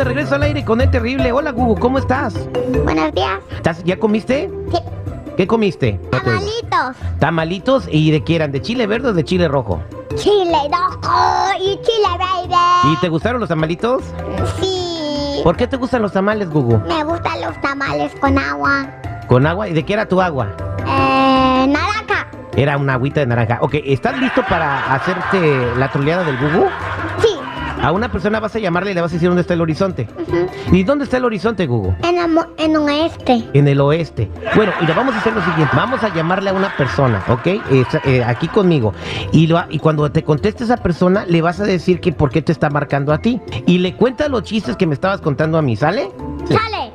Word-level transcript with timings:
De 0.00 0.04
regreso 0.04 0.34
al 0.36 0.42
aire 0.44 0.64
con 0.64 0.80
el 0.80 0.90
terrible. 0.90 1.30
Hola, 1.30 1.50
Gugu, 1.52 1.78
¿cómo 1.78 1.98
estás? 1.98 2.32
Buenos 2.84 3.12
días. 3.12 3.38
¿Estás- 3.54 3.84
¿Ya 3.84 3.98
comiste? 3.98 4.50
Sí. 4.72 4.78
¿Qué 5.36 5.46
comiste? 5.46 6.00
Tamalitos. 6.10 6.96
¿Tamalitos? 7.18 7.86
¿Y 7.90 8.10
de 8.10 8.24
qué 8.24 8.36
eran? 8.36 8.50
¿De 8.50 8.62
chile 8.62 8.86
verde 8.86 9.10
o 9.10 9.12
de 9.12 9.24
chile 9.24 9.46
rojo? 9.46 9.82
Chile 10.16 10.56
rojo 10.72 11.50
y 11.60 11.78
chile 11.82 12.08
verde. 12.18 12.56
¿Y 12.94 12.96
te 12.96 13.10
gustaron 13.10 13.40
los 13.40 13.50
tamalitos? 13.50 14.02
Sí. 14.58 15.40
¿Por 15.44 15.56
qué 15.58 15.66
te 15.66 15.76
gustan 15.76 16.00
los 16.00 16.12
tamales, 16.12 16.48
Gugu? 16.48 16.78
Me 16.88 17.04
gustan 17.04 17.38
los 17.42 17.60
tamales 17.60 18.10
con 18.22 18.38
agua. 18.38 18.86
¿Con 19.28 19.46
agua? 19.46 19.68
¿Y 19.68 19.74
de 19.74 19.84
qué 19.84 19.92
era 19.92 20.06
tu 20.06 20.22
agua? 20.22 20.48
Eh, 20.78 21.66
naranja. 21.68 22.26
Era 22.56 22.78
una 22.78 22.94
agüita 22.94 23.20
de 23.20 23.26
naranja. 23.26 23.58
Ok, 23.60 23.74
¿estás 23.84 24.18
listo 24.18 24.42
para 24.48 24.94
hacerte 24.94 25.74
la 25.76 25.90
troleada 25.92 26.24
del 26.24 26.38
Gugu? 26.38 26.68
Sí. 27.18 27.28
A 27.82 27.92
una 27.92 28.10
persona 28.12 28.40
vas 28.40 28.54
a 28.54 28.58
llamarle 28.58 28.90
y 28.90 28.94
le 28.94 29.00
vas 29.00 29.10
a 29.10 29.14
decir 29.14 29.28
dónde 29.28 29.40
está 29.42 29.54
el 29.54 29.60
horizonte. 29.62 30.06
¿Y 30.70 30.82
dónde 30.84 31.04
está 31.04 31.16
el 31.16 31.24
horizonte, 31.24 31.66
Gugu? 31.66 31.94
En, 32.02 32.18
el 32.18 32.28
mo- 32.30 32.46
en 32.58 32.76
un. 32.76 32.90
En 32.90 33.68
el 33.68 33.80
oeste. 33.80 34.30
Bueno, 34.54 34.72
y 34.80 34.86
le 34.86 34.92
vamos 34.92 35.14
a 35.14 35.18
hacer 35.18 35.32
lo 35.32 35.42
siguiente. 35.42 35.74
Vamos 35.76 36.02
a 36.02 36.12
llamarle 36.14 36.50
a 36.50 36.52
una 36.52 36.76
persona, 36.76 37.22
¿ok? 37.28 37.46
Eh, 38.04 38.24
aquí 38.24 38.48
conmigo. 38.48 38.92
Y, 39.32 39.46
lo- 39.46 39.64
y 39.70 39.78
cuando 39.78 40.10
te 40.12 40.22
conteste 40.22 40.64
esa 40.64 40.76
persona, 40.76 41.24
le 41.26 41.40
vas 41.40 41.60
a 41.60 41.64
decir 41.64 42.00
que 42.00 42.12
por 42.12 42.30
qué 42.30 42.42
te 42.42 42.52
está 42.52 42.68
marcando 42.68 43.12
a 43.12 43.18
ti. 43.18 43.40
Y 43.66 43.78
le 43.78 43.94
cuentas 43.96 44.28
los 44.28 44.42
chistes 44.42 44.76
que 44.76 44.86
me 44.86 44.94
estabas 44.94 45.20
contando 45.20 45.56
a 45.56 45.62
mí, 45.62 45.74
¿sale? 45.76 46.10
Sí. 46.46 46.54
Sale. 46.54 46.92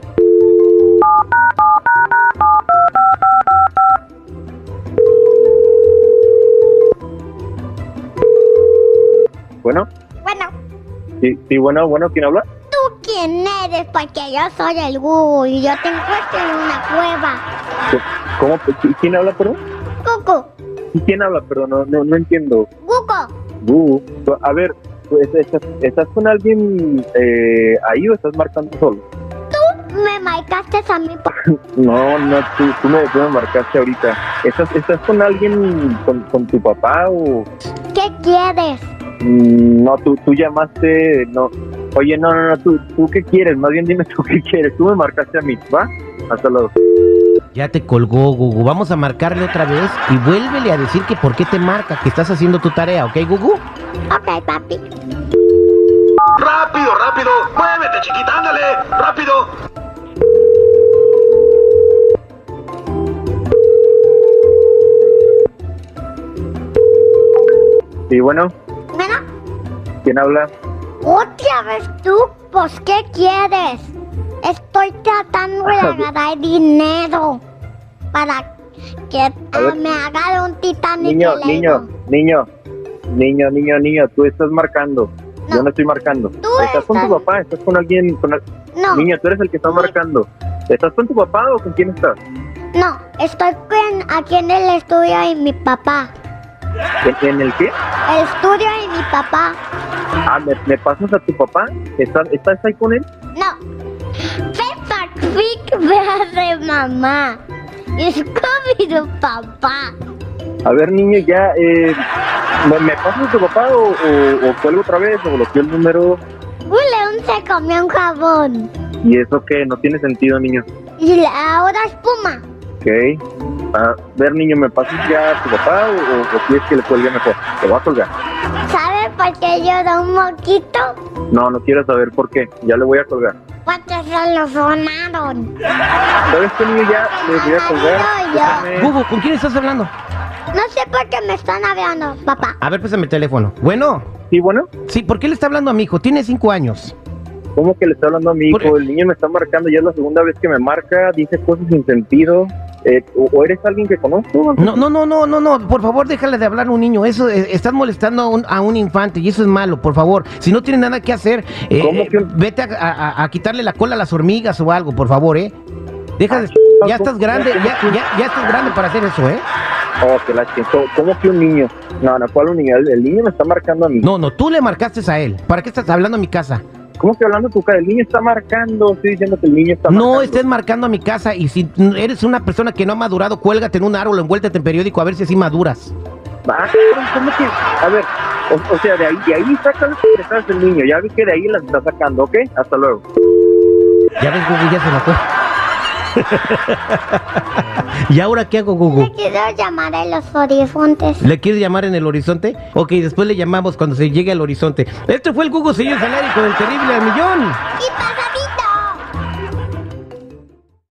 Bueno, 9.63 9.87
sí, 11.33 11.39
sí, 11.49 11.57
bueno, 11.57 11.87
bueno, 11.87 12.09
¿quién 12.11 12.25
habla? 12.25 12.43
¿tú 12.69 12.97
quién 13.03 13.45
eres? 13.65 13.85
Porque 13.91 14.31
yo 14.31 14.39
soy 14.57 14.77
el 14.79 14.99
Google 14.99 15.51
y 15.51 15.61
yo 15.61 15.71
te 15.81 15.89
encuentro 15.89 16.39
en 16.39 16.55
una 16.55 16.81
cueva. 16.89 17.35
¿Cómo? 18.39 18.57
¿Qui- 18.59 18.95
¿Quién 19.01 19.15
habla, 19.15 19.31
perdón? 19.33 19.57
Cucu, 20.03 20.45
¿Y 20.93 20.99
¿Quién 21.01 21.21
habla, 21.23 21.41
perdón? 21.41 21.69
No, 21.69 21.85
no, 21.85 22.03
no 22.03 22.15
entiendo. 22.15 22.67
Gugu, 22.81 23.35
Uh, 23.67 23.99
a 24.41 24.53
ver, 24.53 24.75
pues, 25.09 25.27
¿estás, 25.33 25.61
estás 25.81 26.07
con 26.13 26.27
alguien 26.27 27.03
eh, 27.15 27.75
ahí 27.89 28.07
o 28.09 28.13
estás 28.13 28.35
marcando 28.37 28.77
solo? 28.79 28.97
me 30.03 30.19
marcaste 30.19 30.81
a 30.91 30.99
mí. 30.99 31.09
No, 31.77 32.19
no, 32.19 32.37
tú, 32.57 32.65
tú, 32.81 32.89
me, 32.89 32.99
tú 33.13 33.19
me 33.19 33.29
marcaste 33.29 33.79
ahorita. 33.79 34.15
¿Estás, 34.43 34.75
estás 34.75 34.99
con 35.01 35.21
alguien, 35.21 35.97
con, 36.05 36.21
con 36.31 36.45
tu 36.47 36.59
papá 36.61 37.05
o...? 37.09 37.43
¿Qué 37.93 38.11
quieres? 38.21 38.79
Mm, 39.21 39.83
No, 39.83 39.95
tú, 40.03 40.15
tú 40.25 40.33
llamaste, 40.33 41.25
no. 41.27 41.49
Oye, 41.95 42.17
no, 42.17 42.29
no, 42.33 42.49
no, 42.49 42.57
tú, 42.57 42.77
tú 42.95 43.07
qué 43.11 43.23
quieres, 43.23 43.57
más 43.57 43.71
bien 43.71 43.85
dime 43.85 44.03
tú 44.05 44.23
qué 44.23 44.41
quieres. 44.41 44.75
Tú 44.77 44.85
me 44.85 44.95
marcaste 44.95 45.37
a 45.37 45.41
mí, 45.41 45.57
¿va? 45.73 45.87
Hasta 46.29 46.49
luego. 46.49 46.71
Ya 47.53 47.69
te 47.69 47.81
colgó, 47.81 48.33
Gugu. 48.33 48.63
Vamos 48.63 48.91
a 48.91 48.95
marcarle 48.95 49.45
otra 49.45 49.65
vez 49.65 49.89
y 50.09 50.17
vuélvele 50.17 50.71
a 50.71 50.77
decir 50.77 51.03
que 51.03 51.15
por 51.15 51.35
qué 51.35 51.45
te 51.45 51.59
marca, 51.59 51.99
que 52.01 52.09
estás 52.09 52.29
haciendo 52.29 52.59
tu 52.59 52.69
tarea, 52.71 53.05
¿ok, 53.05 53.17
Gugu? 53.29 53.53
Ok, 53.53 54.43
papi. 54.45 54.79
¡Rápido, 56.37 56.89
rápido! 56.99 57.31
¡Muévete, 57.57 58.01
chiquita, 58.01 58.37
ándale! 58.37 58.59
¡Rápido! 58.91 59.47
Sí, 68.09 68.19
bueno, 68.19 68.47
Bueno, 68.47 68.64
¿quién 70.05 70.17
habla? 70.19 70.47
otra 71.03 71.61
vez 71.67 71.89
tú, 72.03 72.15
pues 72.51 72.79
¿qué 72.81 73.03
quieres? 73.11 73.81
Estoy 74.43 74.91
tratando 75.03 75.65
de 75.65 75.73
agarrar 75.79 76.39
dinero 76.39 77.41
para 78.11 78.55
que 79.09 79.19
ah, 79.19 79.73
me 79.75 79.89
haga 79.89 80.45
un 80.45 80.55
Titanic 80.61 81.15
Niño, 81.15 81.35
niño, 81.45 81.87
niño, 82.07 82.47
niño, 83.15 83.51
niño, 83.51 83.79
niño, 83.79 84.07
tú 84.15 84.25
estás 84.25 84.49
marcando. 84.51 85.09
No. 85.49 85.57
Yo 85.57 85.63
no 85.63 85.69
estoy 85.69 85.85
marcando. 85.85 86.29
Tú 86.29 86.49
¿Estás 86.63 86.85
con 86.85 87.01
tu 87.01 87.09
papá? 87.09 87.41
¿Estás 87.41 87.59
con 87.59 87.77
alguien? 87.77 88.15
Con 88.15 88.31
No, 88.31 88.95
Niño, 88.95 89.17
tú 89.21 89.27
eres 89.27 89.39
el 89.41 89.49
que 89.49 89.57
está 89.57 89.69
marcando. 89.69 90.27
¿Estás 90.69 90.93
con 90.93 91.07
tu 91.07 91.13
papá 91.13 91.43
o 91.53 91.59
con 91.59 91.73
quién 91.73 91.89
estás? 91.89 92.17
no, 92.73 92.97
estoy 93.19 93.53
con, 93.53 94.11
aquí 94.15 94.35
en 94.35 94.49
el 94.49 94.77
estudio 94.77 95.31
y 95.31 95.35
mi 95.35 95.53
papá. 95.53 96.09
¿En, 97.05 97.29
en 97.29 97.41
el 97.41 97.53
qué? 97.53 97.65
El 97.65 98.23
estudio 98.23 98.67
y 98.83 98.87
mi 98.87 99.03
papá. 99.11 99.53
Ah, 100.15 100.39
¿me, 100.39 100.53
me 100.65 100.77
pasas 100.77 101.11
a 101.13 101.19
tu 101.19 101.35
papá? 101.37 101.65
¿Estás, 101.97 102.27
¿Estás 102.31 102.57
ahí 102.65 102.73
con 102.73 102.93
él? 102.93 103.05
No. 103.35 103.57
Peppa 104.53 105.07
Pig 105.19 105.79
me 105.79 105.97
hace 105.99 106.65
mamá. 106.65 107.37
Y 107.97 108.11
Scooby 108.11 109.09
papá. 109.21 109.91
A 110.65 110.71
ver, 110.71 110.91
niño, 110.91 111.19
ya, 111.19 111.51
eh, 111.57 111.93
¿me, 112.69 112.79
me 112.79 112.93
pasas 112.93 113.27
a 113.27 113.31
tu 113.31 113.39
papá 113.39 113.67
o, 113.69 113.89
o, 113.89 114.49
o 114.49 114.55
cuelgo 114.61 114.81
otra 114.81 114.97
vez 114.97 115.19
o 115.25 115.35
bloqueo 115.35 115.61
el 115.61 115.71
número? 115.71 116.17
Un 116.63 116.71
león 116.71 117.23
se 117.25 117.43
comió 117.47 117.83
un 117.83 117.89
jabón. 117.89 118.71
¿Y 119.03 119.19
eso 119.19 119.43
qué? 119.45 119.65
No 119.65 119.77
tiene 119.77 119.99
sentido, 119.99 120.39
niño. 120.39 120.63
Y 120.97 121.23
ahora 121.25 121.77
espuma. 121.85 122.41
Ok. 122.77 122.87
A 123.75 123.95
ver, 124.15 124.33
niño, 124.33 124.55
¿me 124.55 124.69
pasas 124.69 125.09
ya 125.09 125.31
a 125.31 125.43
tu 125.43 125.49
papá 125.49 125.87
o, 125.89 125.93
o, 125.93 126.21
o 126.21 126.39
quieres 126.47 126.65
que 126.67 126.75
le 126.77 126.81
cuelgue 126.83 127.11
mejor? 127.11 127.35
Te 127.61 127.67
voy 127.67 127.77
a 127.77 127.79
colgar. 127.83 128.07
¿Sabe 129.25 129.31
por 129.31 129.39
qué 129.39 129.61
llora 129.63 130.01
un 130.01 130.13
moquito? 130.13 130.79
No, 131.31 131.49
no 131.49 131.59
quiero 131.61 131.83
saber 131.85 132.11
por 132.11 132.29
qué. 132.29 132.47
Ya 132.63 132.77
le 132.77 132.85
voy 132.85 132.99
a 132.99 133.05
colgar. 133.05 133.35
Porque 133.65 133.95
se 134.03 134.35
lo 134.35 134.47
sonaron. 134.47 135.55
¿Sabes 136.31 136.51
qué, 136.57 136.65
niño? 136.65 136.83
Ya 136.91 137.09
le 137.27 137.39
voy 137.39 137.53
a 137.59 137.67
colgar. 137.67 138.81
Gugu, 138.83 139.03
¿con 139.09 139.19
quién 139.21 139.33
estás 139.33 139.55
hablando? 139.55 139.83
No 140.47 140.61
sé 140.69 140.81
por 140.91 141.09
qué 141.09 141.17
me 141.27 141.33
están 141.33 141.65
hablando, 141.65 142.15
papá. 142.23 142.55
A 142.59 142.69
ver, 142.69 142.81
pésame 142.81 143.03
el 143.03 143.09
teléfono. 143.09 143.51
Bueno, 143.61 144.03
Sí, 144.29 144.39
bueno. 144.39 144.67
sí, 144.89 145.01
¿por 145.03 145.17
qué 145.19 145.27
le 145.27 145.33
está 145.33 145.47
hablando 145.47 145.71
a 145.71 145.73
mi 145.73 145.83
hijo? 145.83 145.99
Tiene 145.99 146.23
cinco 146.23 146.51
años. 146.51 146.95
¿Cómo 147.55 147.77
que 147.77 147.85
le 147.87 147.93
está 147.93 148.07
hablando 148.07 148.31
a 148.31 148.33
mi 148.33 148.47
hijo? 148.49 148.77
El 148.77 148.87
niño 148.87 149.05
me 149.07 149.13
está 149.13 149.27
marcando, 149.29 149.69
ya 149.69 149.79
es 149.79 149.83
la 149.85 149.93
segunda 149.93 150.21
vez 150.23 150.37
que 150.39 150.47
me 150.49 150.59
marca, 150.59 151.11
dice 151.15 151.37
cosas 151.39 151.65
sin 151.69 151.85
sentido. 151.85 152.45
Eh, 152.83 153.03
o, 153.15 153.43
eres 153.43 153.57
alguien 153.63 153.87
que 153.87 153.97
conozco? 153.97 154.53
No, 154.57 154.75
no, 154.75 154.89
no, 154.91 155.05
no, 155.07 155.25
no, 155.25 155.39
no, 155.39 155.67
por 155.67 155.81
favor 155.81 156.07
déjale 156.07 156.37
de 156.37 156.45
hablar 156.45 156.67
a 156.67 156.71
un 156.71 156.79
niño, 156.81 157.03
eso, 157.03 157.27
eh, 157.29 157.47
estás 157.51 157.73
molestando 157.73 158.21
a 158.21 158.27
un, 158.27 158.45
a 158.47 158.61
un 158.61 158.75
infante 158.77 159.19
y 159.19 159.29
eso 159.29 159.41
es 159.41 159.47
malo, 159.47 159.81
por 159.81 159.95
favor. 159.95 160.23
Si 160.37 160.51
no 160.51 160.61
tiene 160.61 160.77
nada 160.81 160.99
que 160.99 161.11
hacer, 161.11 161.43
eh, 161.71 161.79
¿Cómo 161.81 162.01
eh, 162.01 162.07
que- 162.11 162.19
vete 162.35 162.61
a, 162.61 162.67
a- 162.79 163.23
a 163.23 163.29
quitarle 163.29 163.63
la 163.63 163.73
cola 163.73 163.95
a 163.95 163.97
las 163.97 164.13
hormigas 164.13 164.59
o 164.61 164.71
algo, 164.71 164.91
por 164.91 165.07
favor, 165.07 165.35
¿eh? 165.37 165.51
Deja 166.19 166.41
de... 166.41 166.49
Ya 166.87 166.95
estás 166.97 167.17
grande, 167.17 167.51
ya, 167.55 167.77
ya, 167.91 168.03
ya 168.19 168.25
estás 168.27 168.47
grande 168.49 168.71
para 168.75 168.89
hacer 168.89 169.03
eso, 169.03 169.27
¿eh? 169.29 169.39
Oh, 170.05 170.17
que 170.27 170.33
la. 170.33 170.45
¿Cómo 170.95 171.17
que 171.21 171.29
un 171.29 171.39
niño? 171.39 171.67
No, 172.01 172.19
no, 172.19 172.25
¿cuál 172.33 172.49
un 172.49 172.57
niño? 172.57 172.75
El, 172.75 172.89
el 172.91 173.03
niño 173.03 173.23
me 173.23 173.29
está 173.29 173.45
marcando 173.45 173.85
a 173.85 173.89
mí. 173.89 174.01
No, 174.01 174.17
no, 174.17 174.29
tú 174.31 174.49
le 174.49 174.59
marcaste 174.61 174.99
a 175.09 175.19
él. 175.19 175.37
¿Para 175.47 175.61
qué 175.63 175.69
estás 175.69 175.89
hablando 175.89 176.17
a 176.17 176.19
mi 176.19 176.27
casa? 176.27 176.61
¿Cómo 176.97 177.13
que 177.17 177.25
hablando 177.25 177.49
tu 177.49 177.61
cara? 177.61 177.79
El 177.79 177.87
niño 177.87 178.03
está 178.03 178.21
marcando. 178.21 178.93
Estoy 178.93 179.11
diciendo 179.11 179.37
que 179.39 179.47
el 179.47 179.55
niño 179.55 179.73
está 179.73 179.89
marcando. 179.89 180.15
No 180.15 180.21
estés 180.21 180.45
marcando 180.45 180.85
a 180.87 180.89
mi 180.89 180.99
casa 180.99 181.35
y 181.35 181.47
si 181.47 181.69
eres 181.97 182.23
una 182.23 182.43
persona 182.43 182.71
que 182.71 182.85
no 182.85 182.93
ha 182.93 182.95
madurado, 182.95 183.39
cuélgate 183.39 183.77
en 183.77 183.83
un 183.83 183.95
árbol, 183.95 184.19
envuélvete 184.19 184.57
en 184.57 184.63
periódico 184.63 185.01
a 185.01 185.03
ver 185.03 185.15
si 185.15 185.23
así 185.23 185.35
maduras. 185.35 185.93
Ah, 186.47 186.67
¿cómo 187.13 187.31
que? 187.37 187.45
A 187.85 187.89
ver, 187.89 188.03
o, 188.51 188.75
o 188.75 188.77
sea, 188.79 188.95
de 188.95 189.05
ahí, 189.07 189.17
de 189.25 189.35
ahí 189.35 189.57
saca 189.63 189.89
las 190.29 190.47
del 190.47 190.59
niño. 190.59 190.85
Ya 190.85 190.99
vi 190.99 191.09
que 191.09 191.25
de 191.25 191.33
ahí 191.33 191.47
las 191.47 191.63
está 191.63 191.81
sacando, 191.81 192.23
¿ok? 192.23 192.35
Hasta 192.55 192.77
luego. 192.77 193.01
Ya 194.21 194.31
ves, 194.31 194.43
Gugu, 194.47 194.71
ya 194.71 194.79
se 194.79 194.89
enojó. 194.89 195.11
¿Y 198.09 198.19
ahora 198.19 198.47
qué 198.49 198.59
hago, 198.59 198.73
Gugu? 198.73 199.03
Le 199.03 199.11
quiero 199.11 199.39
llamar 199.57 199.95
a 199.95 200.05
los 200.05 200.23
horizontes. 200.33 201.21
¿Le 201.21 201.39
quieres 201.39 201.61
llamar 201.61 201.85
en 201.85 201.95
el 201.95 202.05
horizonte? 202.05 202.55
Ok, 202.73 202.91
después 202.91 203.27
le 203.27 203.35
llamamos 203.35 203.77
cuando 203.77 203.95
se 203.95 204.09
llegue 204.11 204.31
al 204.31 204.41
horizonte. 204.41 204.87
Este 205.07 205.33
fue 205.33 205.45
el 205.45 205.51
Google 205.51 205.73
Señor 205.73 205.99
Salario 205.99 206.31
con 206.33 206.45
el 206.45 206.55
terrible 206.55 206.93
al 206.93 207.01
millón. 207.01 207.53